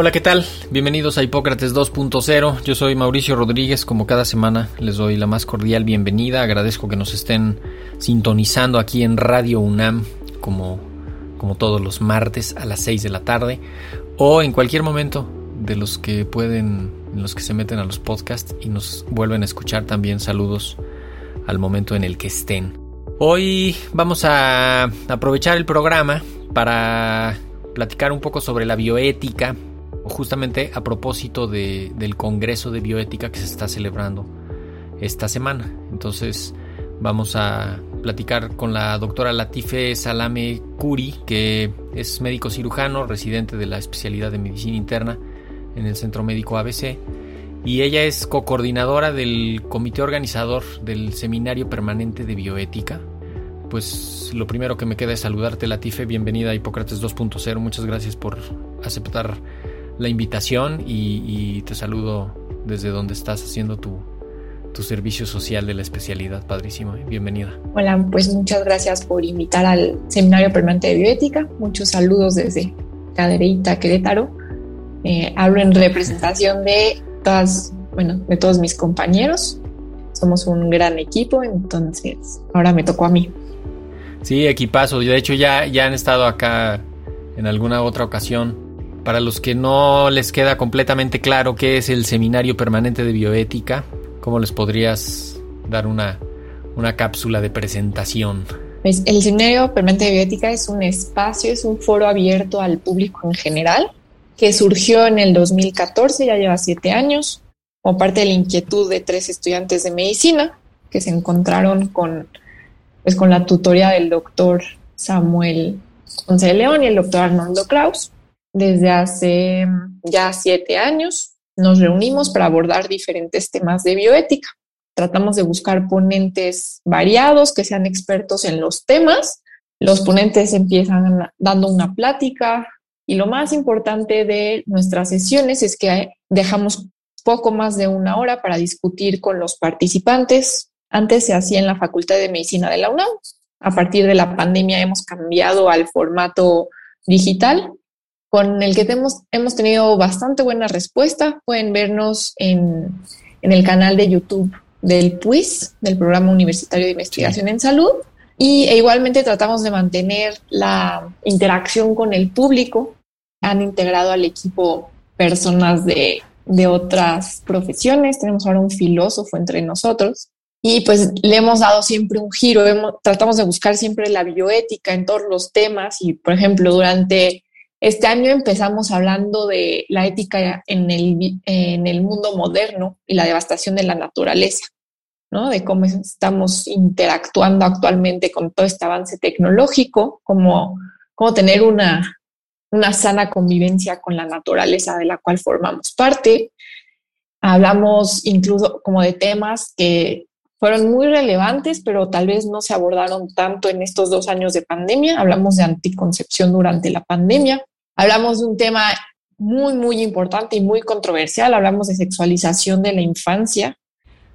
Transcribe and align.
Hola, 0.00 0.12
¿qué 0.12 0.20
tal? 0.20 0.46
Bienvenidos 0.70 1.18
a 1.18 1.24
Hipócrates 1.24 1.74
2.0. 1.74 2.62
Yo 2.62 2.74
soy 2.76 2.94
Mauricio 2.94 3.34
Rodríguez. 3.34 3.84
Como 3.84 4.06
cada 4.06 4.24
semana 4.24 4.68
les 4.78 4.96
doy 4.96 5.16
la 5.16 5.26
más 5.26 5.44
cordial 5.44 5.82
bienvenida. 5.82 6.40
Agradezco 6.40 6.88
que 6.88 6.94
nos 6.94 7.14
estén 7.14 7.58
sintonizando 7.98 8.78
aquí 8.78 9.02
en 9.02 9.16
Radio 9.16 9.58
UNAM 9.58 10.04
como, 10.40 10.78
como 11.36 11.56
todos 11.56 11.80
los 11.80 12.00
martes 12.00 12.54
a 12.56 12.64
las 12.64 12.78
6 12.78 13.02
de 13.02 13.08
la 13.08 13.24
tarde 13.24 13.58
o 14.18 14.40
en 14.40 14.52
cualquier 14.52 14.84
momento 14.84 15.28
de 15.58 15.74
los 15.74 15.98
que 15.98 16.24
pueden, 16.24 16.92
en 17.12 17.20
los 17.20 17.34
que 17.34 17.42
se 17.42 17.52
meten 17.52 17.80
a 17.80 17.84
los 17.84 17.98
podcasts 17.98 18.54
y 18.60 18.68
nos 18.68 19.04
vuelven 19.10 19.42
a 19.42 19.46
escuchar 19.46 19.84
también. 19.84 20.20
Saludos 20.20 20.76
al 21.48 21.58
momento 21.58 21.96
en 21.96 22.04
el 22.04 22.18
que 22.18 22.28
estén. 22.28 22.78
Hoy 23.18 23.74
vamos 23.92 24.24
a 24.24 24.92
aprovechar 25.08 25.56
el 25.56 25.64
programa 25.64 26.22
para 26.54 27.36
platicar 27.74 28.12
un 28.12 28.20
poco 28.20 28.40
sobre 28.40 28.64
la 28.64 28.76
bioética 28.76 29.56
justamente 30.08 30.70
a 30.74 30.82
propósito 30.82 31.46
del 31.46 32.16
Congreso 32.16 32.70
de 32.70 32.80
Bioética 32.80 33.30
que 33.30 33.38
se 33.38 33.46
está 33.46 33.68
celebrando 33.68 34.26
esta 35.00 35.28
semana. 35.28 35.72
Entonces 35.90 36.54
vamos 37.00 37.36
a 37.36 37.80
platicar 38.02 38.56
con 38.56 38.72
la 38.72 38.96
doctora 38.98 39.32
Latife 39.32 39.94
Salame 39.94 40.60
Curi, 40.78 41.14
que 41.26 41.72
es 41.94 42.20
médico 42.20 42.50
cirujano, 42.50 43.06
residente 43.06 43.56
de 43.56 43.66
la 43.66 43.78
especialidad 43.78 44.32
de 44.32 44.38
medicina 44.38 44.76
interna 44.76 45.18
en 45.76 45.86
el 45.86 45.96
Centro 45.96 46.22
Médico 46.22 46.58
ABC. 46.58 46.96
Y 47.64 47.82
ella 47.82 48.04
es 48.04 48.26
co-coordinadora 48.26 49.12
del 49.12 49.62
comité 49.68 50.02
organizador 50.02 50.62
del 50.82 51.12
Seminario 51.12 51.68
Permanente 51.68 52.24
de 52.24 52.34
Bioética. 52.34 53.00
Pues 53.68 54.30
lo 54.32 54.46
primero 54.46 54.76
que 54.76 54.86
me 54.86 54.96
queda 54.96 55.12
es 55.12 55.20
saludarte, 55.20 55.66
Latife. 55.66 56.06
Bienvenida 56.06 56.50
a 56.50 56.54
Hipócrates 56.54 57.02
2.0. 57.02 57.58
Muchas 57.58 57.84
gracias 57.84 58.16
por 58.16 58.38
aceptar 58.82 59.36
la 59.98 60.08
invitación 60.08 60.82
y, 60.86 61.62
te 61.62 61.74
saludo 61.74 62.34
desde 62.64 62.88
donde 62.88 63.14
estás 63.14 63.42
haciendo 63.42 63.78
tu, 63.78 63.98
tu 64.72 64.82
servicio 64.82 65.26
social 65.26 65.66
de 65.66 65.74
la 65.74 65.82
especialidad. 65.82 66.46
Padrísimo, 66.46 66.92
bienvenida. 67.08 67.58
Hola, 67.74 68.06
pues 68.10 68.32
muchas 68.32 68.64
gracias 68.64 69.04
por 69.04 69.24
invitar 69.24 69.66
al 69.66 69.98
Seminario 70.08 70.52
Permanente 70.52 70.88
de 70.88 70.94
Bioética. 70.94 71.48
Muchos 71.58 71.90
saludos 71.90 72.36
desde 72.36 72.72
Cadereyta, 73.14 73.78
Querétaro. 73.78 74.30
Eh, 75.04 75.32
hablo 75.36 75.60
en 75.60 75.72
representación 75.72 76.64
de 76.64 77.02
todas, 77.24 77.72
bueno, 77.92 78.20
de 78.28 78.36
todos 78.36 78.58
mis 78.58 78.74
compañeros. 78.74 79.60
Somos 80.12 80.46
un 80.46 80.70
gran 80.70 80.98
equipo, 80.98 81.42
entonces 81.42 82.40
ahora 82.54 82.72
me 82.72 82.84
tocó 82.84 83.04
a 83.04 83.08
mí. 83.08 83.30
Sí, 84.22 84.46
equipazo. 84.46 85.00
De 85.00 85.16
hecho, 85.16 85.34
ya, 85.34 85.66
ya 85.66 85.86
han 85.86 85.94
estado 85.94 86.24
acá 86.26 86.80
en 87.36 87.46
alguna 87.46 87.82
otra 87.82 88.04
ocasión 88.04 88.67
para 89.04 89.20
los 89.20 89.40
que 89.40 89.54
no 89.54 90.10
les 90.10 90.32
queda 90.32 90.56
completamente 90.56 91.20
claro 91.20 91.54
qué 91.54 91.78
es 91.78 91.88
el 91.88 92.04
Seminario 92.04 92.56
Permanente 92.56 93.04
de 93.04 93.12
Bioética, 93.12 93.84
¿cómo 94.20 94.38
les 94.38 94.52
podrías 94.52 95.40
dar 95.68 95.86
una, 95.86 96.18
una 96.76 96.96
cápsula 96.96 97.40
de 97.40 97.50
presentación? 97.50 98.44
Pues 98.82 99.02
el 99.06 99.22
Seminario 99.22 99.72
Permanente 99.72 100.06
de 100.06 100.12
Bioética 100.12 100.50
es 100.50 100.68
un 100.68 100.82
espacio, 100.82 101.52
es 101.52 101.64
un 101.64 101.78
foro 101.78 102.06
abierto 102.06 102.60
al 102.60 102.78
público 102.78 103.20
en 103.24 103.34
general, 103.34 103.90
que 104.36 104.52
surgió 104.52 105.06
en 105.06 105.18
el 105.18 105.32
2014, 105.32 106.26
ya 106.26 106.36
lleva 106.36 106.58
siete 106.58 106.92
años, 106.92 107.42
como 107.82 107.98
parte 107.98 108.20
de 108.20 108.26
la 108.26 108.32
inquietud 108.32 108.88
de 108.90 109.00
tres 109.00 109.28
estudiantes 109.28 109.82
de 109.84 109.90
medicina 109.90 110.58
que 110.90 111.00
se 111.00 111.10
encontraron 111.10 111.88
con, 111.88 112.28
pues, 113.02 113.16
con 113.16 113.30
la 113.30 113.46
tutoría 113.46 113.90
del 113.90 114.10
doctor 114.10 114.62
Samuel 114.94 115.80
Ponce 116.26 116.46
de 116.46 116.54
León 116.54 116.82
y 116.82 116.86
el 116.86 116.96
doctor 116.96 117.22
Arnoldo 117.22 117.66
Kraus 117.66 118.12
desde 118.52 118.90
hace 118.90 119.66
ya 120.02 120.32
siete 120.32 120.78
años 120.78 121.34
nos 121.56 121.80
reunimos 121.80 122.30
para 122.30 122.46
abordar 122.46 122.88
diferentes 122.88 123.50
temas 123.50 123.82
de 123.82 123.96
bioética. 123.96 124.48
Tratamos 124.94 125.36
de 125.36 125.42
buscar 125.42 125.88
ponentes 125.88 126.80
variados 126.84 127.52
que 127.52 127.64
sean 127.64 127.84
expertos 127.84 128.44
en 128.44 128.60
los 128.60 128.84
temas. 128.84 129.42
Los 129.80 130.00
ponentes 130.02 130.52
empiezan 130.52 131.30
dando 131.36 131.68
una 131.68 131.94
plática 131.94 132.68
y 133.06 133.16
lo 133.16 133.26
más 133.26 133.52
importante 133.52 134.24
de 134.24 134.62
nuestras 134.66 135.08
sesiones 135.08 135.62
es 135.62 135.76
que 135.76 136.12
dejamos 136.28 136.86
poco 137.24 137.50
más 137.50 137.76
de 137.76 137.88
una 137.88 138.16
hora 138.16 138.40
para 138.40 138.56
discutir 138.56 139.20
con 139.20 139.38
los 139.38 139.56
participantes. 139.56 140.70
Antes 140.90 141.26
se 141.26 141.34
hacía 141.34 141.58
en 141.58 141.66
la 141.66 141.76
Facultad 141.76 142.16
de 142.16 142.28
Medicina 142.28 142.70
de 142.70 142.78
la 142.78 142.90
UNAM. 142.90 143.08
A 143.60 143.70
partir 143.72 144.06
de 144.06 144.14
la 144.14 144.36
pandemia 144.36 144.80
hemos 144.80 145.02
cambiado 145.02 145.68
al 145.68 145.88
formato 145.88 146.68
digital 147.06 147.72
con 148.30 148.62
el 148.62 148.74
que 148.74 148.82
hemos, 148.82 149.22
hemos 149.30 149.56
tenido 149.56 149.96
bastante 149.96 150.42
buena 150.42 150.68
respuesta. 150.68 151.40
Pueden 151.44 151.72
vernos 151.72 152.34
en, 152.36 153.02
el 153.42 153.64
canal 153.64 153.96
de 153.96 154.08
YouTube 154.08 154.52
del 154.82 155.18
PUIS, 155.18 155.76
del 155.80 155.96
Programa 155.96 156.30
Universitario 156.30 156.86
de 156.86 156.92
Investigación 156.92 157.48
en 157.48 157.60
Salud. 157.60 157.92
Y 158.36 158.64
e 158.68 158.76
igualmente 158.76 159.24
tratamos 159.24 159.62
de 159.62 159.70
mantener 159.70 160.38
la 160.50 161.08
interacción 161.24 161.94
con 161.94 162.12
el 162.12 162.30
público. 162.30 162.94
Han 163.40 163.62
integrado 163.62 164.12
al 164.12 164.24
equipo 164.24 164.90
personas 165.16 165.84
de, 165.84 166.22
de 166.44 166.66
otras 166.66 167.42
profesiones. 167.46 168.18
Tenemos 168.18 168.46
ahora 168.46 168.60
un 168.60 168.70
filósofo 168.70 169.36
entre 169.36 169.62
nosotros. 169.62 170.28
Y 170.60 170.80
pues 170.82 171.12
le 171.22 171.36
hemos 171.36 171.60
dado 171.60 171.82
siempre 171.82 172.18
un 172.18 172.30
giro. 172.30 172.62
tratamos 173.02 173.36
de 173.36 173.44
buscar 173.44 173.76
siempre 173.76 174.10
la 174.10 174.24
bioética 174.24 174.92
en 174.92 175.06
todos 175.06 175.22
los 175.28 175.50
temas. 175.50 175.98
Y 176.00 176.12
por 176.12 176.34
ejemplo, 176.34 176.72
durante 176.72 177.44
este 177.80 178.06
año 178.06 178.30
empezamos 178.30 178.90
hablando 178.90 179.46
de 179.46 179.86
la 179.88 180.06
ética 180.06 180.62
en 180.66 180.90
el, 180.90 181.40
en 181.44 181.86
el 181.86 182.02
mundo 182.02 182.36
moderno 182.36 182.98
y 183.06 183.14
la 183.14 183.24
devastación 183.24 183.76
de 183.76 183.84
la 183.84 183.94
naturaleza, 183.94 184.66
¿no? 185.30 185.48
De 185.48 185.64
cómo 185.64 185.84
estamos 185.84 186.66
interactuando 186.66 187.64
actualmente 187.64 188.32
con 188.32 188.50
todo 188.50 188.66
este 188.66 188.84
avance 188.84 189.18
tecnológico, 189.18 190.20
cómo, 190.24 190.78
cómo 191.14 191.34
tener 191.34 191.62
una, 191.62 192.18
una 192.70 192.92
sana 192.92 193.30
convivencia 193.30 194.00
con 194.00 194.16
la 194.16 194.26
naturaleza 194.26 194.96
de 194.98 195.04
la 195.04 195.18
cual 195.18 195.38
formamos 195.38 195.92
parte. 195.94 196.52
Hablamos 197.40 198.26
incluso 198.26 198.80
como 198.82 199.02
de 199.02 199.12
temas 199.12 199.72
que 199.76 200.27
fueron 200.58 200.90
muy 200.90 201.06
relevantes, 201.06 201.80
pero 201.84 202.08
tal 202.08 202.26
vez 202.26 202.46
no 202.46 202.60
se 202.60 202.74
abordaron 202.74 203.32
tanto 203.32 203.68
en 203.68 203.80
estos 203.80 204.10
dos 204.10 204.28
años 204.28 204.52
de 204.52 204.62
pandemia. 204.62 205.20
Hablamos 205.20 205.56
de 205.56 205.62
anticoncepción 205.62 206.52
durante 206.52 206.90
la 206.90 207.04
pandemia. 207.04 207.64
Hablamos 207.96 208.40
de 208.40 208.46
un 208.46 208.56
tema 208.56 208.82
muy, 209.38 209.74
muy 209.74 210.02
importante 210.02 210.56
y 210.56 210.60
muy 210.60 210.80
controversial. 210.80 211.54
Hablamos 211.54 211.86
de 211.86 211.94
sexualización 211.94 212.82
de 212.82 212.92
la 212.92 213.00
infancia. 213.00 213.78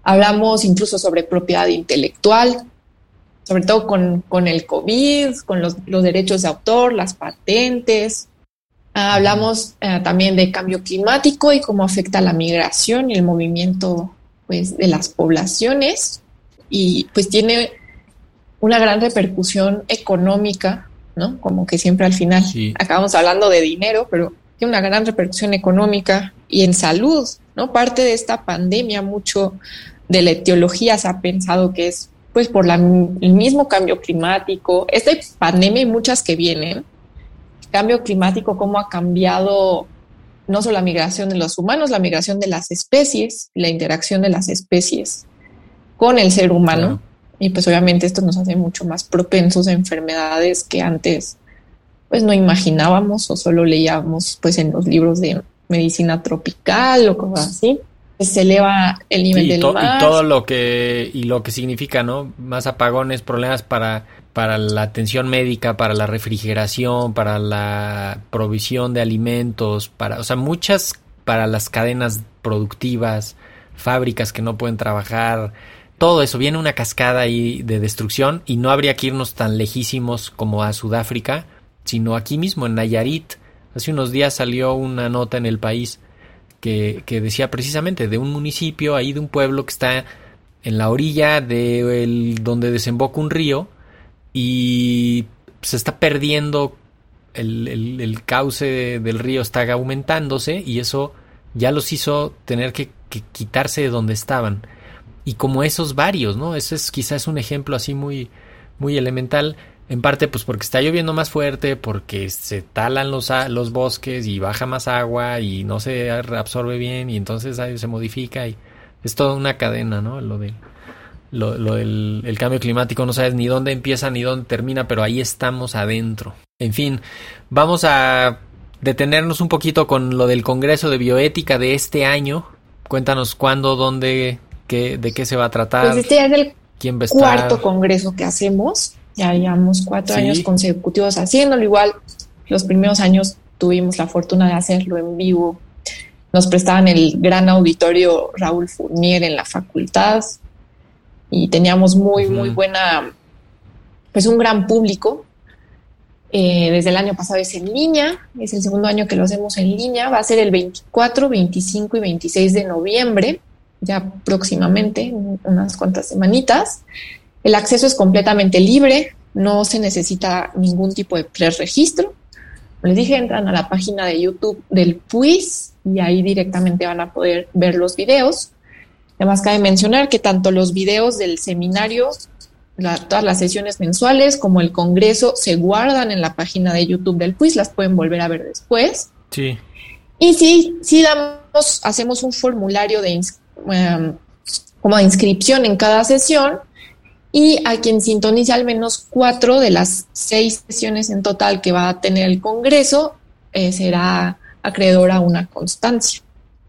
Hablamos 0.04 0.64
incluso 0.64 0.98
sobre 0.98 1.24
propiedad 1.24 1.68
intelectual, 1.68 2.64
sobre 3.44 3.66
todo 3.66 3.86
con, 3.86 4.48
el 4.48 4.66
COVID, 4.66 5.36
con 5.46 5.62
los, 5.62 5.76
derechos 5.86 6.44
de 6.44 6.48
autor, 6.48 6.94
las 6.94 7.14
patentes. 7.14 8.30
hablamos 8.94 9.76
eh, 9.82 10.00
también 10.02 10.38
de 10.38 10.52
cambio 10.52 10.84
climático 10.84 11.52
y 11.52 11.60
cómo 11.60 11.84
afecta 11.84 12.22
la 12.22 12.32
migración 12.32 13.12
y 13.12 13.16
el 13.16 13.24
movimiento 13.24 14.12
pues, 14.54 14.78
de 14.78 14.86
las 14.88 15.10
poblaciones 15.10 16.22
y 16.70 17.08
pues 17.12 17.28
tiene 17.28 17.72
una 18.60 18.78
gran 18.78 19.02
repercusión 19.02 19.84
económica, 19.88 20.90
¿no? 21.16 21.42
Como 21.42 21.66
que 21.66 21.80
siempre 21.80 22.06
al 22.06 22.14
final 22.14 22.44
acabamos 22.80 23.16
hablando 23.16 23.50
de 23.50 23.62
dinero, 23.62 24.08
pero 24.12 24.32
tiene 24.60 24.70
una 24.70 24.82
gran 24.82 25.08
repercusión 25.08 25.56
económica 25.56 26.36
y 26.48 26.62
en 26.66 26.76
salud, 26.76 27.28
¿no? 27.56 27.74
Parte 27.74 28.04
de 28.04 28.14
esta 28.14 28.46
pandemia, 28.46 29.02
mucho 29.02 29.56
de 30.08 30.22
la 30.22 30.30
etiología 30.30 31.00
se 31.00 31.08
ha 31.08 31.20
pensado 31.20 31.74
que 31.74 31.88
es 31.88 32.12
pues 32.32 32.48
por 32.48 32.68
la, 32.68 32.76
el 32.76 33.34
mismo 33.34 33.68
cambio 33.68 34.02
climático, 34.02 34.86
esta 34.90 35.14
pandemia 35.40 35.82
y 35.82 35.88
muchas 35.88 36.22
que 36.22 36.36
vienen, 36.36 36.86
cambio 37.72 38.04
climático, 38.04 38.56
cómo 38.56 38.78
ha 38.78 38.88
cambiado 38.88 39.88
no 40.48 40.62
solo 40.62 40.74
la 40.74 40.82
migración 40.82 41.30
de 41.30 41.36
los 41.36 41.58
humanos, 41.58 41.90
la 41.90 42.00
migración 42.00 42.40
de 42.40 42.48
las 42.48 42.72
especies, 42.72 43.50
la 43.54 43.70
interacción 43.70 44.22
de 44.22 44.30
las 44.30 44.50
especies 44.50 45.26
con 45.98 46.20
el 46.20 46.32
ser 46.32 46.52
humano. 46.52 47.02
Y 47.40 47.50
pues 47.50 47.68
obviamente 47.68 48.06
esto 48.06 48.22
nos 48.22 48.38
hace 48.38 48.56
mucho 48.56 48.86
más 48.86 49.04
propensos 49.04 49.68
a 49.68 49.72
enfermedades 49.72 50.64
que 50.64 50.82
antes 50.82 51.38
pues 52.10 52.22
no 52.22 52.32
imaginábamos 52.32 53.32
o 53.32 53.36
solo 53.36 53.66
leíamos 53.66 54.38
pues 54.42 54.60
en 54.60 54.72
los 54.72 54.86
libros 54.86 55.20
de 55.20 55.42
medicina 55.68 56.22
tropical 56.22 57.10
o 57.10 57.18
cosas 57.18 57.48
así. 57.48 57.80
Se 58.20 58.42
eleva 58.42 59.00
el 59.10 59.24
nivel 59.24 59.48
del 59.48 59.74
mar. 59.74 59.98
Y 59.98 60.00
todo 60.00 60.22
lo 60.22 60.46
que 60.46 61.10
y 61.12 61.24
lo 61.24 61.42
que 61.42 61.52
significa, 61.52 62.04
¿no? 62.04 62.32
Más 62.38 62.68
apagones, 62.68 63.24
problemas 63.24 63.64
para 63.64 64.06
para 64.34 64.58
la 64.58 64.82
atención 64.82 65.30
médica, 65.30 65.78
para 65.78 65.94
la 65.94 66.08
refrigeración, 66.08 67.14
para 67.14 67.40
la 67.40 68.22
provisión 68.30 68.94
de 68.94 69.02
alimentos, 69.02 69.90
para, 69.90 70.20
o 70.20 70.24
sea, 70.24 70.36
muchas 70.36 70.94
para 71.24 71.48
las 71.48 71.70
cadenas 71.70 72.24
productivas, 72.42 73.36
fábricas 73.76 74.34
que 74.34 74.42
no 74.42 74.58
pueden 74.58 74.78
trabajar, 74.78 75.54
todo 75.98 76.22
eso 76.22 76.38
viene 76.38 76.58
una 76.58 76.74
cascada 76.74 77.22
ahí 77.22 77.62
de 77.64 77.80
destrucción 77.80 78.42
y 78.46 78.58
no 78.58 78.72
habría 78.72 78.96
que 78.96 79.08
irnos 79.08 79.36
tan 79.36 79.58
lejísimos 79.58 80.32
como 80.32 80.64
a 80.64 80.74
Sudáfrica 80.74 81.46
sino 81.84 82.16
aquí 82.16 82.38
mismo, 82.38 82.66
en 82.66 82.76
Nayarit. 82.76 83.34
Hace 83.76 83.92
unos 83.92 84.12
días 84.12 84.36
salió 84.36 84.74
una 84.74 85.10
nota 85.10 85.38
en 85.38 85.46
el 85.46 85.60
país 85.60 86.00
que, 86.60 87.04
decía 87.06 87.52
precisamente 87.52 88.08
de 88.08 88.18
un 88.18 88.32
municipio 88.32 88.96
ahí, 88.96 89.14
de 89.14 89.20
un 89.20 89.28
pueblo 89.28 89.66
que 89.66 89.72
está 89.72 90.06
en 90.64 90.78
la 90.78 90.90
orilla 90.90 91.42
de 91.42 92.36
donde 92.42 92.72
desemboca 92.72 93.20
un 93.20 93.30
río 93.30 93.68
y 94.34 95.26
se 95.62 95.78
está 95.78 96.00
perdiendo 96.00 96.76
el, 97.34 98.00
el, 98.02 98.24
cauce 98.24 99.00
del 99.00 99.20
río 99.20 99.42
está 99.42 99.72
aumentándose 99.72 100.62
y 100.66 100.80
eso 100.80 101.14
ya 101.54 101.72
los 101.72 101.92
hizo 101.94 102.34
tener 102.46 102.74
que, 102.74 102.90
que, 103.10 103.22
quitarse 103.32 103.82
de 103.82 103.90
donde 103.90 104.14
estaban. 104.14 104.66
Y 105.26 105.36
como 105.36 105.64
esos 105.64 105.96
varios, 105.96 106.36
¿no? 106.36 106.56
Ese 106.56 106.76
es 106.76 106.92
quizás 106.92 107.28
un 107.28 107.38
ejemplo 107.38 107.76
así 107.76 107.94
muy, 107.94 108.30
muy 108.80 108.98
elemental. 108.98 109.56
En 109.90 110.02
parte, 110.02 110.28
pues 110.28 110.44
porque 110.44 110.64
está 110.64 110.82
lloviendo 110.82 111.14
más 111.14 111.30
fuerte, 111.30 111.76
porque 111.76 112.30
se 112.30 112.62
talan 112.62 113.12
los, 113.12 113.32
los 113.50 113.72
bosques 113.72 114.26
y 114.28 114.40
baja 114.40 114.66
más 114.66 114.88
agua 114.88 115.40
y 115.40 115.64
no 115.64 115.80
se 115.80 116.12
absorbe 116.12 116.78
bien 116.78 117.10
y 117.10 117.18
entonces 117.18 117.60
ahí 117.60 117.78
se 117.78 117.88
modifica 117.88 118.48
y 118.48 118.56
es 119.04 119.16
toda 119.16 119.36
una 119.36 119.58
cadena, 119.58 120.02
¿no? 120.02 120.22
Lo 120.22 120.38
del, 120.38 120.54
lo, 121.34 121.76
del 121.76 122.24
el 122.26 122.38
cambio 122.38 122.60
climático, 122.60 123.06
no 123.06 123.14
sabes 123.14 123.34
ni 123.34 123.48
dónde 123.48 123.72
empieza 123.72 124.10
ni 124.10 124.22
dónde 124.22 124.46
termina, 124.46 124.88
pero 124.88 125.04
ahí 125.04 125.20
estamos 125.20 125.76
adentro. 125.76 126.34
En 126.60 126.74
fin, 126.74 127.02
vamos 127.50 127.84
a 127.84 128.40
detenernos 128.82 129.42
un 129.42 129.50
poquito 129.50 129.88
con 129.88 130.18
lo 130.18 130.28
del 130.28 130.44
Congreso 130.44 130.90
de 130.90 130.98
Bioética 130.98 131.58
de 131.58 131.74
este 131.74 132.06
año. 132.06 132.46
Cuéntanos 132.88 133.36
cuándo, 133.36 133.76
dónde, 133.76 134.40
qué, 134.68 134.98
de 134.98 135.14
qué 135.14 135.26
se 135.26 135.36
va 135.36 135.46
a 135.46 135.52
tratar. 135.52 135.88
Pues 135.88 135.98
este 135.98 136.26
es 136.26 136.32
el 136.32 136.54
¿Quién 136.80 137.00
va 137.00 137.06
a 137.06 137.08
cuarto 137.08 137.62
congreso 137.62 138.16
que 138.16 138.24
hacemos 138.24 138.96
ya 139.16 139.34
llevamos 139.34 139.84
cuatro 139.86 140.16
años 140.16 140.40
consecutivos 140.42 141.18
haciéndolo. 141.18 141.64
Igual 141.64 141.94
los 142.48 142.64
primeros 142.64 143.00
años 143.00 143.38
tuvimos 143.58 143.98
la 143.98 144.08
fortuna 144.08 144.48
de 144.48 144.54
hacerlo 144.54 144.98
en 144.98 145.18
vivo. 145.18 145.60
Nos 146.32 146.48
prestaban 146.48 146.88
el 146.88 147.16
gran 147.18 147.48
auditorio 147.48 148.32
Raúl 148.36 148.68
Fournier 148.68 149.24
en 149.24 149.36
la 149.36 149.46
facultad 149.46 150.24
y 151.34 151.48
teníamos 151.48 151.96
muy, 151.96 152.28
muy 152.28 152.50
buena, 152.50 153.12
pues 154.12 154.28
un 154.28 154.38
gran 154.38 154.68
público. 154.68 155.26
Eh, 156.32 156.70
desde 156.72 156.92
el 156.92 156.98
año 156.98 157.16
pasado 157.16 157.40
es 157.40 157.54
en 157.56 157.72
línea, 157.74 158.20
es 158.40 158.54
el 158.54 158.62
segundo 158.62 158.88
año 158.88 159.08
que 159.08 159.16
lo 159.16 159.24
hacemos 159.24 159.58
en 159.58 159.76
línea, 159.76 160.10
va 160.10 160.20
a 160.20 160.24
ser 160.24 160.40
el 160.40 160.52
24, 160.52 161.30
25 161.30 161.98
y 161.98 162.00
26 162.00 162.54
de 162.54 162.64
noviembre, 162.64 163.40
ya 163.82 164.12
próximamente, 164.24 165.12
unas 165.44 165.76
cuantas 165.76 166.08
semanitas. 166.08 166.84
El 167.44 167.56
acceso 167.56 167.88
es 167.88 167.96
completamente 167.96 168.60
libre, 168.60 169.16
no 169.34 169.66
se 169.66 169.80
necesita 169.80 170.52
ningún 170.56 170.94
tipo 170.94 171.18
de 171.18 171.24
preregistro. 171.24 172.14
Les 172.84 172.96
dije, 172.96 173.16
entran 173.16 173.48
a 173.48 173.52
la 173.52 173.70
página 173.70 174.06
de 174.06 174.22
YouTube 174.22 174.64
del 174.70 174.96
PUIS 174.96 175.74
y 175.86 176.00
ahí 176.00 176.22
directamente 176.22 176.86
van 176.86 177.02
a 177.02 177.12
poder 177.12 177.48
ver 177.54 177.76
los 177.76 177.96
videos. 177.96 178.53
Además, 179.24 179.40
cabe 179.40 179.60
mencionar 179.60 180.10
que 180.10 180.20
tanto 180.20 180.52
los 180.52 180.74
videos 180.74 181.18
del 181.18 181.40
seminario, 181.40 182.10
todas 183.08 183.24
las 183.24 183.40
sesiones 183.40 183.80
mensuales, 183.80 184.36
como 184.36 184.60
el 184.60 184.74
congreso, 184.74 185.32
se 185.38 185.56
guardan 185.56 186.12
en 186.12 186.20
la 186.20 186.36
página 186.36 186.74
de 186.74 186.86
YouTube 186.86 187.18
del 187.18 187.34
PUIS, 187.34 187.56
las 187.56 187.70
pueden 187.70 187.96
volver 187.96 188.20
a 188.20 188.28
ver 188.28 188.44
después. 188.44 189.12
Sí. 189.32 189.58
Y 190.20 190.34
sí, 190.34 190.76
sí 190.82 191.02
damos, 191.04 191.80
hacemos 191.84 192.22
un 192.24 192.34
formulario 192.34 193.02
de, 193.02 193.22
em, 193.72 194.18
como 194.82 194.98
de 194.98 195.04
inscripción 195.04 195.64
en 195.64 195.78
cada 195.78 196.04
sesión 196.04 196.60
y 197.32 197.62
a 197.64 197.80
quien 197.80 198.02
sintonice 198.02 198.52
al 198.52 198.66
menos 198.66 199.08
cuatro 199.10 199.62
de 199.62 199.72
las 199.72 200.08
seis 200.12 200.66
sesiones 200.68 201.10
en 201.10 201.24
total 201.24 201.62
que 201.62 201.72
va 201.72 201.88
a 201.88 202.02
tener 202.02 202.30
el 202.30 202.42
Congreso 202.42 203.16
eh, 203.54 203.72
será 203.72 204.38
acreedor 204.62 205.12
a 205.12 205.22
una 205.22 205.48
constancia. 205.48 206.22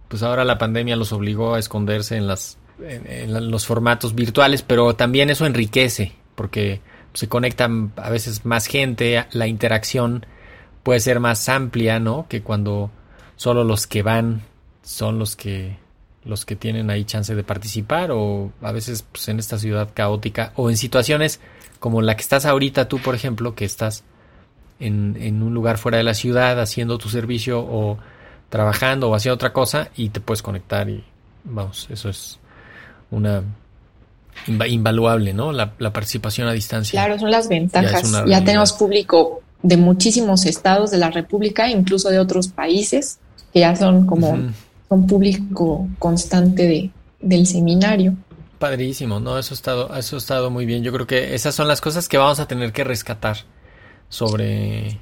Pues 0.09 0.23
ahora 0.23 0.45
la 0.45 0.59
pandemia 0.59 0.97
los 0.97 1.12
obligó 1.12 1.55
a 1.55 1.59
esconderse 1.59 2.17
en, 2.17 2.27
las, 2.27 2.59
en, 2.81 3.51
los 3.51 3.67
formatos 3.67 4.15
virtuales, 4.15 4.62
pero 4.62 4.95
también 4.95 5.31
eso 5.31 5.47
enriquece 5.47 6.12
porque 6.35 6.81
se 7.15 7.29
conectan 7.29 7.93
a 7.97 8.11
veces 8.11 8.45
más 8.45 8.67
gente, 8.67 9.27
la 9.33 9.47
interacción 9.47 10.27
puede 10.83 11.01
ser 11.01 11.21
más 11.21 11.49
amplia, 11.49 12.01
¿no? 12.01 12.27
Que 12.29 12.43
cuando 12.43 12.91
solo 13.37 13.65
los 13.65 13.87
que 13.87 14.03
van 14.03 14.43
son 14.83 15.19
los 15.19 15.37
que 15.37 15.79
los 16.25 16.47
que 16.47 16.57
tienen 16.57 16.91
ahí 16.91 17.05
chance 17.05 17.35
de 17.35 17.45
participar 17.45 18.11
o 18.11 18.50
a 18.62 18.73
veces 18.73 19.05
pues, 19.11 19.29
en 19.29 19.39
esta 19.39 19.59
ciudad 19.59 19.91
caótica 19.93 20.53
o 20.57 20.71
en 20.71 20.77
situaciones 20.77 21.41
como 21.81 22.00
la 22.00 22.17
que 22.17 22.23
estás 22.23 22.47
ahorita 22.47 22.89
tú, 22.89 22.99
por 22.99 23.15
ejemplo, 23.15 23.55
que 23.55 23.67
estás 23.67 24.05
en, 24.81 25.17
en 25.21 25.43
un 25.43 25.53
lugar 25.53 25.77
fuera 25.77 25.99
de 25.99 26.05
la 26.05 26.15
ciudad 26.15 26.59
haciendo 26.61 26.97
tu 26.97 27.11
servicio 27.11 27.61
o 27.61 27.99
trabajando 28.55 29.11
o 29.11 29.17
haciendo 29.17 29.35
otra 29.35 29.53
cosa 29.53 29.89
y 29.97 30.11
te 30.11 30.21
puedes 30.21 30.41
conectar 30.41 30.89
y 30.89 31.03
vamos, 31.43 31.89
eso 31.91 32.09
es 32.09 32.39
una 33.11 33.43
invaluable, 34.47 35.33
¿no? 35.35 35.51
La, 35.51 35.75
participación 35.75 36.47
a 36.47 36.53
distancia. 36.53 37.05
Claro, 37.05 37.19
son 37.19 37.33
las 37.33 37.49
ventajas. 37.49 38.12
Ya, 38.29 38.45
tenemos 38.45 38.73
público 38.73 39.43
de 39.61 39.77
muchísimos 39.77 40.47
estados 40.47 40.93
de 40.93 40.99
la 40.99 41.11
República, 41.11 41.69
incluso 41.69 42.11
de 42.11 42.21
otros 42.21 42.47
países, 42.47 43.19
que 43.52 43.59
ya 43.59 43.75
son 43.75 44.07
como 44.07 44.38
un 44.88 45.07
público 45.09 45.88
constante 45.99 46.62
de, 46.62 46.90
del 47.21 47.49
seminario. 47.49 48.14
Padrísimo, 48.61 49.19
no, 49.19 49.37
eso 49.37 49.55
ha 49.55 49.57
estado, 49.57 49.97
eso 49.97 50.14
ha 50.14 50.19
estado 50.21 50.52
muy 50.52 50.64
bien. 50.64 50.85
Yo 50.85 50.93
creo 50.93 51.09
que 51.09 51.35
esas 51.35 51.57
son 51.57 51.67
las 51.67 51.81
cosas 51.81 52.09
que 52.09 52.19
vamos 52.19 52.38
a 52.38 52.47
tener 52.47 52.73
que 52.73 52.85
rescatar 52.85 53.38
sobre 54.09 55.00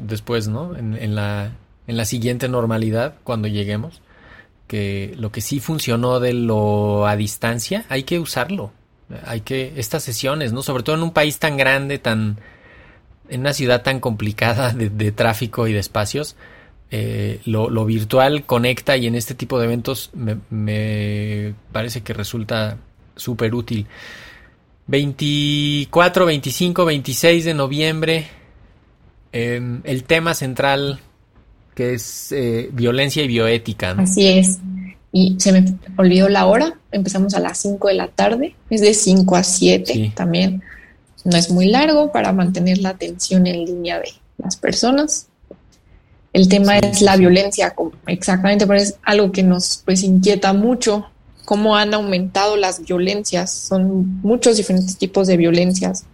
después, 0.00 0.48
¿no? 0.48 0.74
En, 0.74 0.96
en, 0.96 1.14
la, 1.14 1.52
en 1.90 1.96
la 1.96 2.04
siguiente 2.04 2.48
normalidad, 2.48 3.16
cuando 3.24 3.48
lleguemos, 3.48 4.00
que 4.68 5.12
lo 5.18 5.32
que 5.32 5.40
sí 5.40 5.58
funcionó 5.58 6.20
de 6.20 6.32
lo 6.34 7.08
a 7.08 7.16
distancia, 7.16 7.84
hay 7.88 8.04
que 8.04 8.20
usarlo. 8.20 8.70
Hay 9.26 9.40
que, 9.40 9.72
estas 9.76 10.04
sesiones, 10.04 10.52
¿no? 10.52 10.62
Sobre 10.62 10.84
todo 10.84 10.94
en 10.94 11.02
un 11.02 11.10
país 11.10 11.40
tan 11.40 11.56
grande, 11.56 11.98
tan, 11.98 12.38
en 13.28 13.40
una 13.40 13.54
ciudad 13.54 13.82
tan 13.82 13.98
complicada 13.98 14.72
de, 14.72 15.10
tráfico 15.10 15.66
y 15.66 15.72
de 15.72 15.80
espacios, 15.80 16.36
eh, 16.92 17.40
lo, 17.44 17.84
virtual 17.84 18.44
conecta 18.44 18.96
y 18.96 19.08
en 19.08 19.16
este 19.16 19.34
tipo 19.34 19.58
de 19.58 19.64
eventos 19.64 20.10
me, 20.14 21.54
parece 21.72 22.02
que 22.02 22.12
resulta 22.12 22.78
súper 23.16 23.52
útil. 23.52 23.88
24, 24.86 26.24
25, 26.24 26.84
26 26.84 27.44
de 27.46 27.54
noviembre, 27.54 28.28
em, 29.32 29.80
el 29.82 30.04
tema 30.04 30.34
central 30.34 31.00
que 31.80 31.94
es 31.94 32.30
eh, 32.32 32.68
violencia 32.74 33.22
y 33.22 33.26
bioética. 33.26 33.92
Así 33.92 34.26
es. 34.26 34.58
Y 35.12 35.36
se 35.38 35.50
me 35.50 35.64
olvidó 35.96 36.28
la 36.28 36.44
hora, 36.44 36.78
empezamos 36.92 37.32
a 37.32 37.40
las 37.40 37.56
5 37.56 37.88
de 37.88 37.94
la 37.94 38.08
tarde, 38.08 38.54
es 38.68 38.82
de 38.82 38.92
5 38.92 39.34
a 39.34 39.42
7 39.42 40.12
también. 40.14 40.62
No 41.24 41.38
es 41.38 41.50
muy 41.50 41.68
largo 41.68 42.12
para 42.12 42.34
mantener 42.34 42.78
la 42.78 42.90
atención 42.90 43.46
en 43.46 43.64
línea 43.64 43.98
de 43.98 44.10
las 44.36 44.58
personas. 44.58 45.28
El 46.34 46.48
tema 46.48 46.76
es 46.76 47.00
la 47.00 47.16
violencia, 47.16 47.74
exactamente, 48.06 48.66
pero 48.66 48.78
es 48.78 48.96
algo 49.02 49.32
que 49.32 49.42
nos 49.42 49.80
pues 49.82 50.02
inquieta 50.02 50.52
mucho, 50.52 51.06
cómo 51.46 51.76
han 51.76 51.94
aumentado 51.94 52.58
las 52.58 52.84
violencias, 52.84 53.54
son 53.54 54.20
muchos 54.20 54.58
diferentes 54.58 54.98
tipos 54.98 55.28
de 55.28 55.38
violencias, 55.38 56.04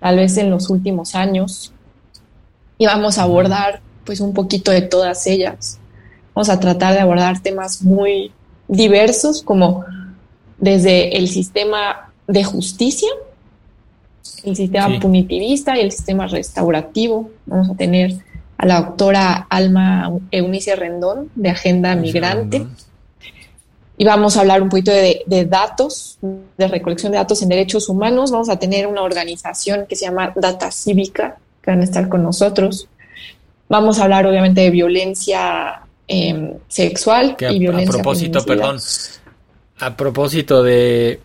tal 0.00 0.16
vez 0.16 0.38
en 0.38 0.48
los 0.48 0.70
últimos 0.70 1.14
años, 1.14 1.74
y 2.78 2.86
vamos 2.86 3.18
a 3.18 3.24
abordar 3.24 3.82
pues 4.06 4.20
un 4.20 4.32
poquito 4.32 4.70
de 4.70 4.82
todas 4.82 5.26
ellas. 5.26 5.78
Vamos 6.34 6.48
a 6.48 6.58
tratar 6.60 6.94
de 6.94 7.00
abordar 7.00 7.42
temas 7.42 7.82
muy 7.82 8.32
diversos, 8.68 9.42
como 9.42 9.84
desde 10.58 11.16
el 11.18 11.28
sistema 11.28 12.12
de 12.26 12.44
justicia, 12.44 13.08
el 14.44 14.56
sistema 14.56 15.00
punitivista 15.00 15.76
y 15.76 15.80
el 15.80 15.92
sistema 15.92 16.26
restaurativo. 16.26 17.30
Vamos 17.46 17.70
a 17.70 17.74
tener 17.74 18.14
a 18.58 18.66
la 18.66 18.80
doctora 18.80 19.46
Alma 19.50 20.12
Eunice 20.30 20.76
Rendón 20.76 21.30
de 21.34 21.50
Agenda 21.50 21.94
Migrante. 21.94 22.66
Y 23.98 24.04
vamos 24.04 24.36
a 24.36 24.40
hablar 24.40 24.60
un 24.60 24.68
poquito 24.68 24.90
de, 24.90 25.46
datos, 25.48 26.18
de 26.20 26.68
recolección 26.68 27.12
de 27.12 27.18
datos 27.18 27.42
en 27.42 27.48
derechos 27.48 27.88
humanos. 27.88 28.30
Vamos 28.30 28.50
a 28.50 28.58
tener 28.58 28.86
una 28.86 29.02
organización 29.02 29.86
que 29.88 29.96
se 29.96 30.04
llama 30.04 30.32
Data 30.36 30.70
Cívica, 30.70 31.38
que 31.62 31.70
van 31.70 31.80
a 31.80 31.84
estar 31.84 32.08
con 32.08 32.22
nosotros. 32.22 32.88
Vamos 33.68 33.98
a 33.98 34.04
hablar 34.04 34.26
obviamente 34.26 34.60
de 34.60 34.70
violencia 34.70 35.82
em, 36.06 36.54
sexual 36.68 37.36
y 37.40 37.58
violencia. 37.58 37.90
A 37.90 37.92
propósito, 37.92 38.44
perdón, 38.44 38.78
a 39.78 39.96
propósito 39.96 40.62
de, 40.62 41.20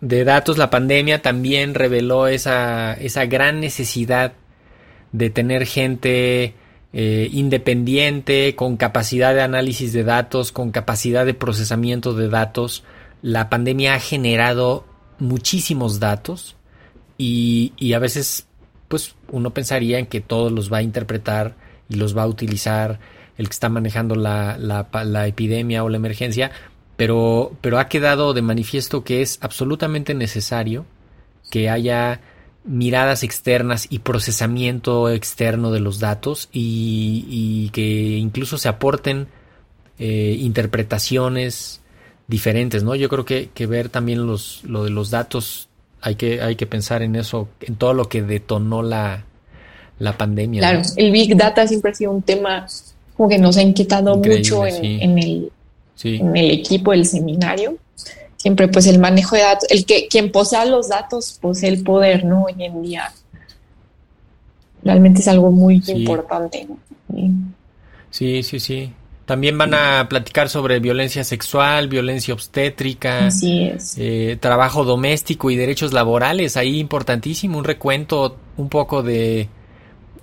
de 0.00 0.24
datos, 0.24 0.58
la 0.58 0.70
pandemia 0.70 1.22
también 1.22 1.74
reveló 1.74 2.26
esa, 2.26 2.94
esa 2.94 3.26
gran 3.26 3.60
necesidad 3.60 4.32
de 5.12 5.30
tener 5.30 5.66
gente 5.66 6.54
eh, 6.92 7.28
independiente, 7.32 8.54
con 8.56 8.76
capacidad 8.76 9.34
de 9.34 9.42
análisis 9.42 9.92
de 9.92 10.04
datos, 10.04 10.52
con 10.52 10.70
capacidad 10.70 11.26
de 11.26 11.34
procesamiento 11.34 12.14
de 12.14 12.28
datos. 12.28 12.84
La 13.20 13.48
pandemia 13.48 13.94
ha 13.94 14.00
generado 14.00 14.84
muchísimos 15.18 16.00
datos 16.00 16.56
y, 17.18 17.72
y 17.76 17.92
a 17.92 17.98
veces 17.98 18.46
pues 18.88 19.14
uno 19.30 19.50
pensaría 19.50 19.98
en 19.98 20.06
que 20.06 20.20
todos 20.20 20.52
los 20.52 20.72
va 20.72 20.78
a 20.78 20.82
interpretar 20.82 21.56
y 21.88 21.96
los 21.96 22.16
va 22.16 22.22
a 22.22 22.26
utilizar 22.26 22.98
el 23.36 23.48
que 23.48 23.52
está 23.52 23.68
manejando 23.68 24.14
la, 24.14 24.56
la, 24.58 25.26
epidemia 25.26 25.82
o 25.82 25.88
la 25.88 25.96
emergencia, 25.96 26.52
pero, 26.96 27.52
pero 27.60 27.78
ha 27.78 27.88
quedado 27.88 28.32
de 28.32 28.42
manifiesto 28.42 29.02
que 29.02 29.22
es 29.22 29.38
absolutamente 29.42 30.14
necesario 30.14 30.86
que 31.50 31.68
haya 31.68 32.20
miradas 32.64 33.22
externas 33.22 33.86
y 33.90 33.98
procesamiento 33.98 35.10
externo 35.10 35.70
de 35.70 35.80
los 35.80 35.98
datos 35.98 36.48
y, 36.52 37.70
que 37.72 38.16
incluso 38.16 38.56
se 38.56 38.68
aporten 38.68 39.26
eh, 39.98 40.36
interpretaciones 40.40 41.82
diferentes, 42.26 42.82
¿no? 42.84 42.94
Yo 42.94 43.08
creo 43.08 43.24
que, 43.24 43.50
que, 43.52 43.66
ver 43.66 43.90
también 43.90 44.26
los, 44.26 44.62
lo 44.64 44.84
de 44.84 44.90
los 44.90 45.10
datos, 45.10 45.68
hay 46.00 46.14
que, 46.14 46.40
hay 46.40 46.56
que 46.56 46.66
pensar 46.66 47.02
en 47.02 47.16
eso, 47.16 47.48
en 47.60 47.76
todo 47.76 47.92
lo 47.92 48.08
que 48.08 48.22
detonó 48.22 48.82
la, 48.82 49.24
la 49.98 50.16
pandemia. 50.16 50.60
Claro, 50.60 50.82
el 50.96 51.12
Big 51.12 51.36
Data 51.36 51.66
siempre 51.66 51.92
ha 51.92 51.94
sido 51.94 52.10
un 52.10 52.22
tema 52.22 52.66
como 53.16 53.28
que 53.28 53.38
nos 53.38 53.56
ha 53.56 53.62
inquietado 53.62 54.16
mucho 54.16 54.66
en, 54.66 55.18
el, 55.18 55.52
en 56.02 56.36
el 56.36 56.50
equipo 56.50 56.90
del 56.90 57.06
seminario. 57.06 57.76
Siempre 58.36 58.68
pues 58.68 58.86
el 58.86 58.98
manejo 58.98 59.36
de 59.36 59.42
datos, 59.42 59.70
el 59.70 59.86
que 59.86 60.06
quien 60.08 60.30
posea 60.30 60.64
los 60.66 60.88
datos 60.88 61.38
posee 61.40 61.70
el 61.70 61.82
poder, 61.82 62.24
¿no? 62.24 62.44
Hoy 62.44 62.54
en 62.58 62.82
día 62.82 63.10
realmente 64.82 65.20
es 65.20 65.28
algo 65.28 65.50
muy 65.50 65.82
importante. 65.86 66.66
Sí, 68.10 68.42
sí, 68.42 68.60
sí. 68.60 68.92
También 69.24 69.56
van 69.56 69.72
a 69.72 70.06
platicar 70.10 70.50
sobre 70.50 70.80
violencia 70.80 71.24
sexual, 71.24 71.88
violencia 71.88 72.34
obstétrica, 72.34 73.30
eh, 73.96 74.36
trabajo 74.38 74.84
doméstico 74.84 75.50
y 75.50 75.56
derechos 75.56 75.94
laborales. 75.94 76.58
Ahí 76.58 76.78
importantísimo, 76.78 77.56
un 77.56 77.64
recuento 77.64 78.36
un 78.58 78.68
poco 78.68 79.02
de, 79.02 79.48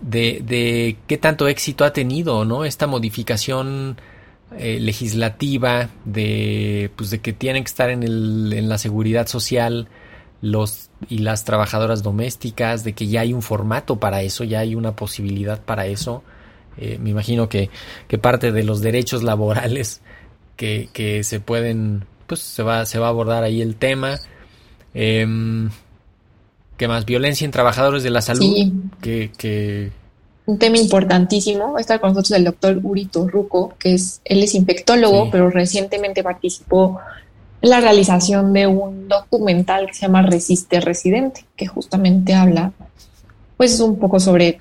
de, 0.01 0.41
de 0.45 0.97
qué 1.07 1.17
tanto 1.17 1.47
éxito 1.47 1.85
ha 1.85 1.93
tenido, 1.93 2.43
¿no? 2.45 2.65
Esta 2.65 2.87
modificación 2.87 3.97
eh, 4.57 4.79
legislativa 4.79 5.89
de, 6.03 6.91
pues 6.95 7.09
de 7.09 7.19
que 7.19 7.33
tienen 7.33 7.63
que 7.63 7.69
estar 7.69 7.89
en, 7.89 8.03
el, 8.03 8.51
en 8.53 8.67
la 8.67 8.77
seguridad 8.77 9.27
social 9.27 9.87
los 10.41 10.89
y 11.07 11.19
las 11.19 11.45
trabajadoras 11.45 12.03
domésticas, 12.03 12.83
de 12.83 12.93
que 12.93 13.07
ya 13.07 13.21
hay 13.21 13.33
un 13.33 13.41
formato 13.41 13.99
para 13.99 14.21
eso, 14.23 14.43
ya 14.43 14.59
hay 14.59 14.75
una 14.75 14.95
posibilidad 14.95 15.61
para 15.61 15.85
eso. 15.85 16.23
Eh, 16.77 16.97
me 16.99 17.11
imagino 17.11 17.47
que, 17.49 17.69
que, 18.07 18.17
parte 18.17 18.51
de 18.51 18.63
los 18.63 18.81
derechos 18.81 19.23
laborales 19.23 20.01
que, 20.57 20.89
que, 20.93 21.23
se 21.23 21.39
pueden, 21.39 22.05
pues 22.27 22.39
se 22.41 22.63
va, 22.63 22.85
se 22.85 22.99
va 22.99 23.07
a 23.07 23.09
abordar 23.09 23.43
ahí 23.43 23.61
el 23.61 23.75
tema. 23.75 24.19
Eh, 24.93 25.25
¿Qué 26.81 26.87
más? 26.87 27.05
Violencia 27.05 27.45
en 27.45 27.51
trabajadores 27.51 28.01
de 28.01 28.09
la 28.09 28.23
salud. 28.23 28.43
Que, 28.99 29.91
Un 30.47 30.57
tema 30.57 30.79
importantísimo. 30.79 31.77
Está 31.77 31.99
con 31.99 32.09
nosotros 32.09 32.31
el 32.31 32.43
doctor 32.43 32.79
Urito 32.81 33.27
Ruco, 33.27 33.75
que 33.77 33.93
es, 33.93 34.19
él 34.25 34.41
es 34.41 34.55
infectólogo, 34.55 35.29
pero 35.29 35.51
recientemente 35.51 36.23
participó 36.23 36.99
en 37.61 37.69
la 37.69 37.81
realización 37.81 38.51
de 38.51 38.65
un 38.65 39.07
documental 39.07 39.85
que 39.85 39.93
se 39.93 40.07
llama 40.07 40.23
Resiste 40.23 40.81
Residente, 40.81 41.45
que 41.55 41.67
justamente 41.67 42.33
habla, 42.33 42.71
pues, 43.57 43.79
un 43.79 43.99
poco 43.99 44.19
sobre 44.19 44.59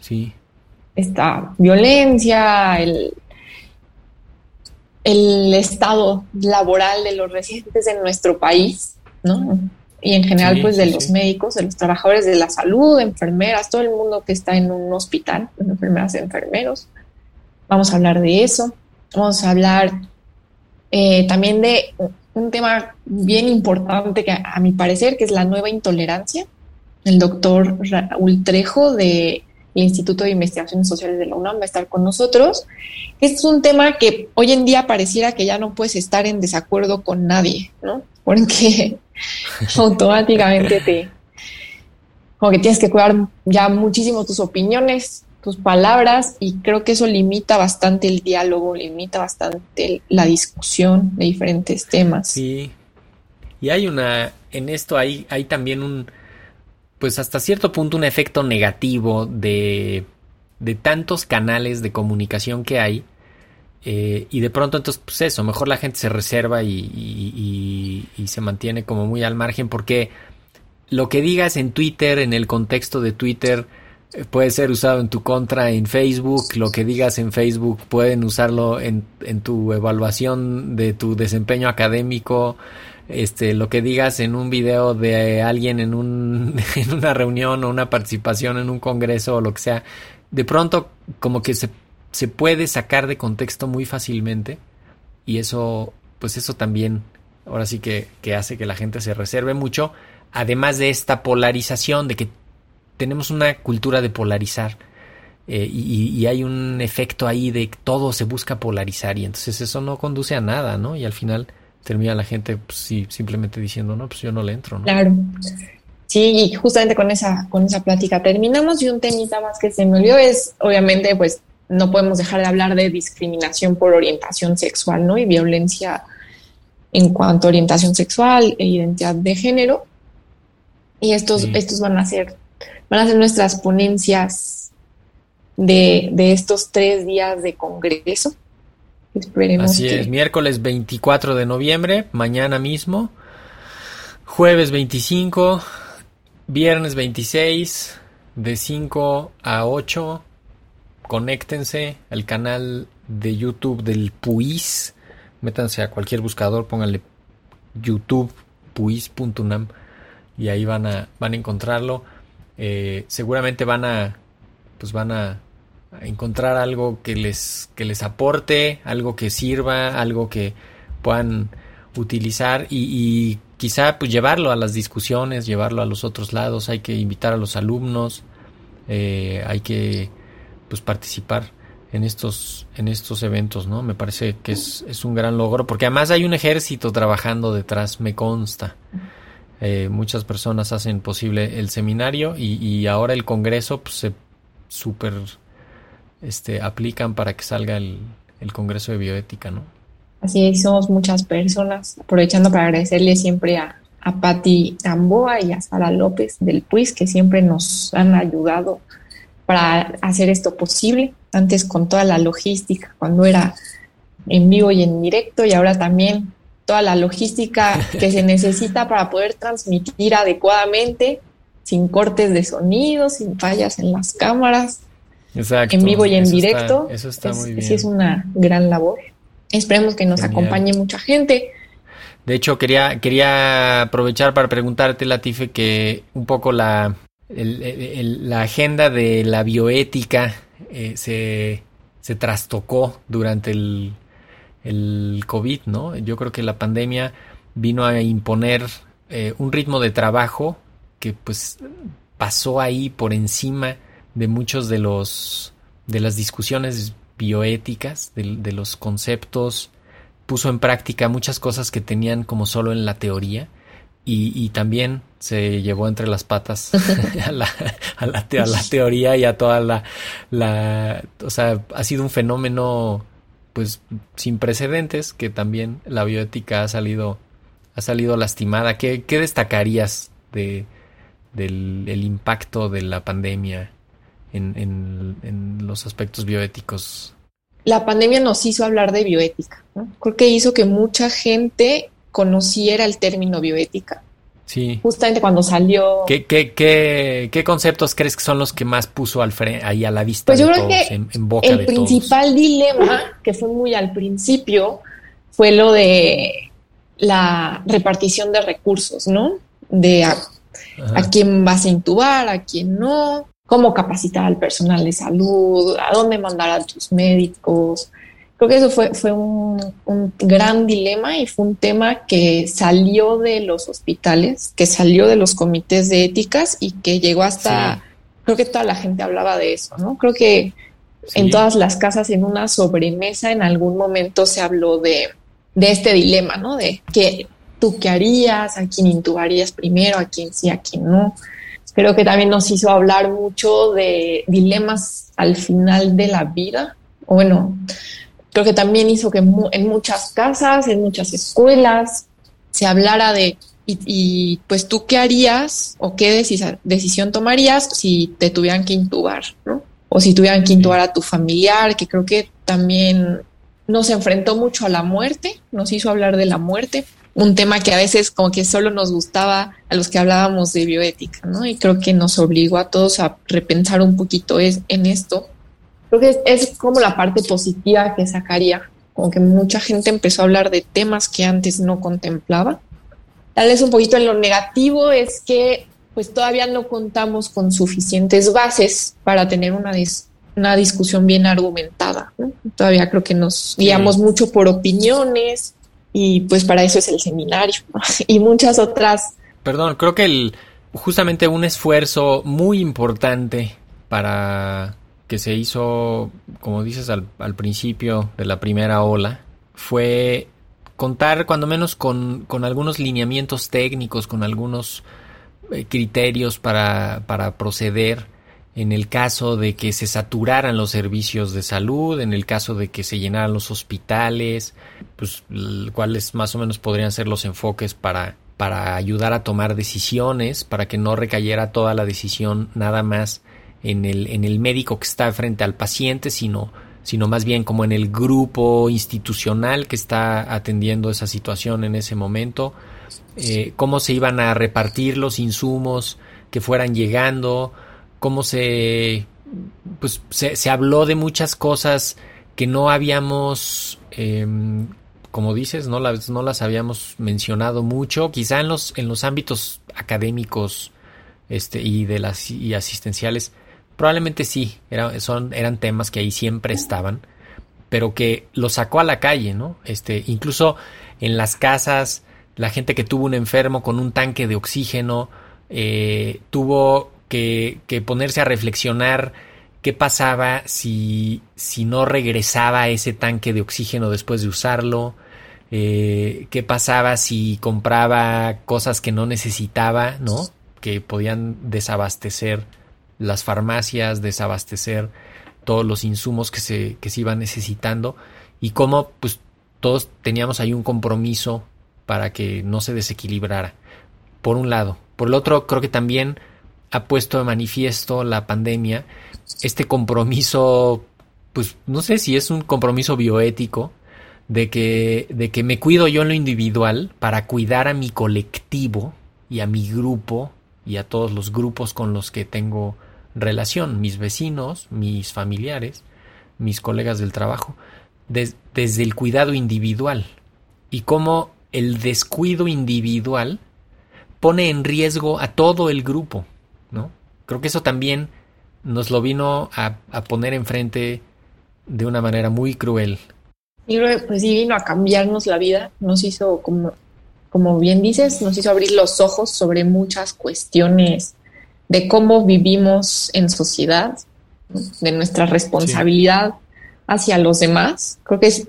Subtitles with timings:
[0.95, 3.15] esta violencia, el,
[5.05, 9.59] el estado laboral de los residentes en nuestro país, ¿no?
[10.03, 13.83] Y en general pues de los médicos, de los trabajadores de la salud, enfermeras, todo
[13.83, 16.89] el mundo que está en un hospital, enfermeras enfermeros.
[17.69, 18.75] Vamos a hablar de eso.
[19.15, 19.93] Vamos a hablar
[20.91, 21.95] eh, también de
[22.35, 26.47] un tema bien importante que a, mi parecer, que es la nueva intolerancia.
[27.05, 29.43] El doctor Raúl Trejo del
[29.75, 32.67] Instituto de Investigaciones Sociales de la UNAM va a estar con nosotros.
[33.21, 36.41] Este es un tema que hoy en día pareciera que ya no puedes estar en
[36.41, 38.03] desacuerdo con nadie, ¿no?
[38.31, 38.97] Porque
[39.77, 41.09] automáticamente te,
[42.39, 47.09] como que tienes que cuidar ya muchísimo tus opiniones, tus palabras y creo que eso
[47.09, 52.29] limita bastante el diálogo, limita bastante la discusión de diferentes temas.
[52.29, 52.71] Sí.
[53.61, 56.07] Y hay una, en esto hay, hay también un,
[57.01, 60.05] pues hasta cierto punto un efecto negativo de,
[60.61, 63.03] de tantos canales de comunicación que hay
[63.85, 68.85] eh, y de pronto entonces, pues eso, mejor la gente se reserva y, se mantiene
[68.85, 70.11] como muy al margen porque
[70.91, 73.67] lo que digas en Twitter, en el contexto de Twitter,
[74.13, 78.23] eh, puede ser usado en tu contra en Facebook, lo que digas en Facebook pueden
[78.25, 79.05] usarlo en,
[79.43, 82.57] tu evaluación de tu desempeño académico,
[83.09, 85.93] este, lo que digas en un video de alguien en,
[86.77, 89.85] en una reunión o una participación en un congreso o lo que sea,
[90.31, 91.71] de pronto como que se
[92.11, 94.59] se puede sacar de contexto muy fácilmente
[95.27, 97.03] y eso, pues eso también,
[97.47, 99.93] ahora sí que, hace que la gente se reserve mucho,
[100.33, 102.29] además de esta polarización, de que
[102.97, 104.77] tenemos una cultura de polarizar
[105.47, 109.81] eh, y, hay un efecto ahí de que todo se busca polarizar y entonces eso
[109.81, 110.95] no conduce a nada, ¿no?
[110.97, 111.49] Y al final
[111.83, 114.85] termina la gente pues, sí, simplemente diciendo, no, pues yo no le entro, ¿no?
[114.85, 115.13] Claro.
[116.07, 119.87] Sí, y justamente con esa, con esa plática terminamos y un temita más que se
[119.87, 121.41] me olvidó es, obviamente, pues
[121.71, 125.17] no podemos dejar de hablar de discriminación por orientación sexual, ¿no?
[125.17, 126.03] Y violencia
[126.93, 129.87] en cuanto a orientación sexual e identidad de género.
[131.01, 132.35] Y estos, estos van a ser,
[132.91, 134.73] van a ser nuestras ponencias
[135.57, 138.35] de, estos tres días de congreso.
[139.15, 143.11] Esperemos Así es, miércoles 24 de noviembre, mañana mismo,
[144.25, 145.63] Jueves 25,
[146.49, 147.99] viernes 26,
[148.35, 150.23] de 5 a 8.
[151.11, 154.95] Conéctense al canal de YouTube del PUIS.
[155.41, 157.01] Métanse a cualquier buscador, pónganle
[157.75, 158.33] YouTube
[158.75, 159.67] puis.unam
[160.39, 162.05] y ahí van a, van a encontrarlo.
[162.57, 164.19] Eh, seguramente van a,
[164.79, 165.41] pues van a,
[166.01, 170.55] encontrar algo que les, que les aporte, algo que sirva, algo que
[171.03, 171.49] puedan
[171.97, 176.69] utilizar y, quizá pues llevarlo a las discusiones, llevarlo a los otros lados.
[176.69, 178.23] Hay que invitar a los alumnos,
[178.87, 180.20] eh, hay que
[180.71, 181.51] pues participar
[181.93, 183.83] en estos, en estos eventos, ¿no?
[183.83, 188.01] Me parece que es, es, un gran logro, porque además hay un ejército trabajando detrás,
[188.01, 188.77] me consta.
[189.61, 194.13] Eh, muchas personas hacen posible el seminario y, ahora el congreso pues, se
[194.69, 195.13] super
[196.23, 197.99] este, aplican para que salga el,
[198.41, 199.63] el congreso de bioética, ¿no?
[200.21, 205.61] Así es, somos muchas personas, aprovechando para agradecerle siempre a, a Patti Gamboa y a
[205.61, 208.81] Sara López del PUIS, que siempre nos han ayudado
[209.51, 213.57] para hacer esto posible antes con toda la logística, cuando era
[214.29, 216.33] en vivo y en directo, y ahora también
[216.67, 221.21] toda la logística que se necesita para poder transmitir adecuadamente,
[221.65, 224.83] sin cortes de sonido, sin fallas en las cámaras,
[225.35, 226.87] en vivo y en directo.
[226.89, 227.67] eso está muy bien.
[227.67, 229.01] Sí, es una gran labor.
[229.51, 231.51] Esperemos que nos acompañe mucha gente.
[232.25, 236.95] De hecho, quería, quería aprovechar para preguntarte, Latife, que un poco la,
[237.31, 240.35] la agenda de la bioética
[240.71, 241.63] eh, se,
[242.01, 243.95] se, trastocó durante el,
[244.65, 245.97] el, COVID, ¿no?
[245.97, 247.13] Yo creo que la pandemia
[247.55, 248.67] vino a imponer
[249.09, 250.59] eh, un ritmo de trabajo
[250.99, 251.59] que pues
[252.19, 253.77] pasó ahí por encima
[254.15, 255.55] de muchos de los
[255.87, 259.71] de las discusiones bioéticas, de los conceptos,
[260.27, 263.49] puso en práctica muchas cosas que tenían como solo en la teoría
[264.05, 266.73] y, también se llevó entre las patas
[267.27, 267.49] a, la,
[267.97, 268.27] a, la,
[268.69, 269.85] teoría y a toda la,
[270.31, 273.05] la, O sea, ha sido un fenómeno
[273.53, 273.81] pues
[274.17, 277.19] sin precedentes que también la bioética ha salido,
[277.75, 278.79] ha salido lastimada.
[278.79, 280.67] ¿Qué, qué destacarías de,
[281.33, 283.71] del el impacto de la pandemia
[284.33, 287.15] en, en, en, los aspectos bioéticos?
[287.65, 289.65] La pandemia nos hizo hablar de bioética.
[289.75, 289.89] ¿no?
[290.01, 294.03] Creo que hizo que mucha gente conociera el término bioética.
[294.47, 294.81] Sí.
[294.83, 296.01] Justamente cuando salió.
[296.09, 299.93] ¿Qué, qué, qué, qué conceptos crees que son los que más puso al ahí a
[299.93, 303.01] la vista pues de yo creo todos, que en, en boca el de principal dilema,
[303.23, 304.81] que fue muy al principio,
[305.31, 306.51] fue lo de
[306.99, 309.35] la repartición de recursos, ¿no?
[309.69, 310.17] De a,
[310.95, 315.95] a quién vas a intubar, a quién no, cómo capacitar al personal de salud, a
[315.95, 317.91] dónde mandar a tus médicos,
[318.41, 323.19] Creo que eso fue, fue un, un, gran dilema y fue un tema que salió
[323.19, 327.81] de los hospitales, que salió de los comités de éticas y que llegó hasta, sí.
[328.25, 329.99] creo que toda la gente hablaba de eso, ¿no?
[329.99, 330.55] Creo que
[331.07, 331.21] sí.
[331.21, 335.11] en todas las casas, en una sobremesa, en algún momento se habló de,
[335.55, 336.57] de este dilema, ¿no?
[336.57, 337.27] De que
[337.59, 341.15] tú qué harías, a quién intubarías primero, a quién sí, a quién no.
[341.75, 346.75] Creo que también nos hizo hablar mucho de dilemas al final de la vida.
[347.05, 347.55] O bueno,
[348.33, 352.07] creo que también hizo que en muchas casas, en muchas escuelas,
[352.51, 358.15] se hablara de, y, y pues tú qué harías o qué decis decisión tomarías si
[358.19, 359.63] te tuvieran que intubar, ¿no?
[359.89, 363.23] O si tuvieran que intubar a tu familiar, que creo que también
[363.67, 367.73] nos enfrentó mucho a la muerte, nos hizo hablar de la muerte, un tema que
[367.73, 371.45] a veces como que solo nos gustaba a los que hablábamos de bioética, ¿no?
[371.45, 375.29] Y creo que nos obligó a todos a repensar un poquito es, en esto
[375.91, 378.63] creo que es, es, como la parte positiva que sacaría,
[378.95, 382.61] como que mucha gente empezó a hablar de temas que antes no contemplaba.
[383.35, 388.33] Tal vez un poquito en lo negativo es que pues todavía no contamos con suficientes
[388.33, 392.13] bases para tener una, dis una discusión bien argumentada.
[392.17, 392.33] ¿no?
[392.55, 394.03] Todavía creo que nos guiamos sí.
[394.03, 395.55] mucho por opiniones
[395.93, 397.81] y pues para eso es el seminario ¿no?
[398.07, 399.15] y muchas otras.
[399.43, 400.35] Perdón, creo que el,
[400.73, 403.57] justamente un esfuerzo muy importante
[403.89, 404.77] para
[405.11, 409.23] que se hizo, como dices al, al, principio de la primera ola,
[409.55, 410.29] fue
[410.77, 414.85] contar cuando menos con, con algunos lineamientos técnicos, con algunos
[415.51, 418.07] eh, criterios para, para, proceder.
[418.55, 422.69] En el caso de que se saturaran los servicios de salud, en el caso de
[422.69, 424.55] que se llenaran los hospitales,
[424.95, 425.25] pues
[425.73, 430.69] cuáles más o menos podrían ser los enfoques para, para ayudar a tomar decisiones, para
[430.69, 433.23] que no recayera toda la decisión nada más
[433.63, 437.65] en el, en el médico que está frente al paciente, sino sino más bien como
[437.65, 442.55] en el grupo institucional que está atendiendo esa situación en ese momento,
[443.17, 445.99] eh, cómo se iban a repartir los insumos
[446.31, 447.53] que fueran llegando,
[447.99, 449.07] cómo se,
[449.79, 451.97] pues, se, habló de muchas cosas
[452.35, 454.69] que no habíamos, em,
[455.11, 459.61] como dices, no las, no las habíamos mencionado mucho, quizá en los, en los ámbitos
[459.75, 460.73] académicos
[461.29, 463.33] este, y, de las, y asistenciales
[463.81, 467.01] Probablemente sí, eran temas que ahí siempre estaban,
[467.71, 469.57] pero que lo sacó a la calle, ¿no?
[469.65, 470.57] Este, incluso
[471.01, 472.03] en las casas,
[472.37, 475.09] la gente que tuvo un enfermo con un tanque de oxígeno
[475.49, 479.15] eh, tuvo que, ponerse a reflexionar
[479.63, 484.95] qué pasaba si, si no regresaba ese tanque de oxígeno después de usarlo,
[485.51, 490.29] eh, qué pasaba si compraba cosas que no necesitaba, ¿no?
[490.61, 492.45] Que podían desabastecer
[493.01, 494.91] las farmacias, desabastecer
[495.43, 497.97] todos los insumos que se, que se iban necesitando
[498.41, 499.19] y cómo pues
[499.59, 501.43] todos teníamos ahí un compromiso
[501.87, 503.55] para que no se desequilibrara.
[504.23, 504.77] Por un lado.
[504.95, 506.21] Por el otro, creo que también
[506.71, 508.85] ha puesto de manifiesto la pandemia
[509.43, 510.85] este compromiso,
[511.33, 513.73] pues no sé si es un compromiso bioético,
[514.29, 518.93] de que, de que me cuido yo en lo individual para cuidar a mi colectivo
[519.29, 520.31] y a mi grupo
[520.65, 522.77] y a todos los grupos con los que tengo
[523.15, 525.83] relación, mis vecinos, mis familiares,
[526.39, 527.55] mis colegas del trabajo,
[528.09, 530.07] desde el cuidado individual
[530.71, 533.39] y cómo el descuido individual
[534.21, 536.25] pone en riesgo a todo el grupo,
[536.71, 536.91] ¿no?
[537.27, 538.09] Creo que eso también
[538.63, 539.77] nos lo vino a,
[540.09, 541.03] poner enfrente
[541.67, 542.99] de una manera muy cruel.
[543.67, 546.73] Y pues sí vino a cambiarnos la vida, nos hizo, como,
[547.31, 551.15] como bien dices, nos hizo abrir los ojos sobre muchas cuestiones
[551.71, 553.97] de cómo vivimos en sociedad,
[554.81, 556.33] de nuestra responsabilidad
[556.89, 558.01] hacia los demás.
[558.03, 558.49] Creo que es,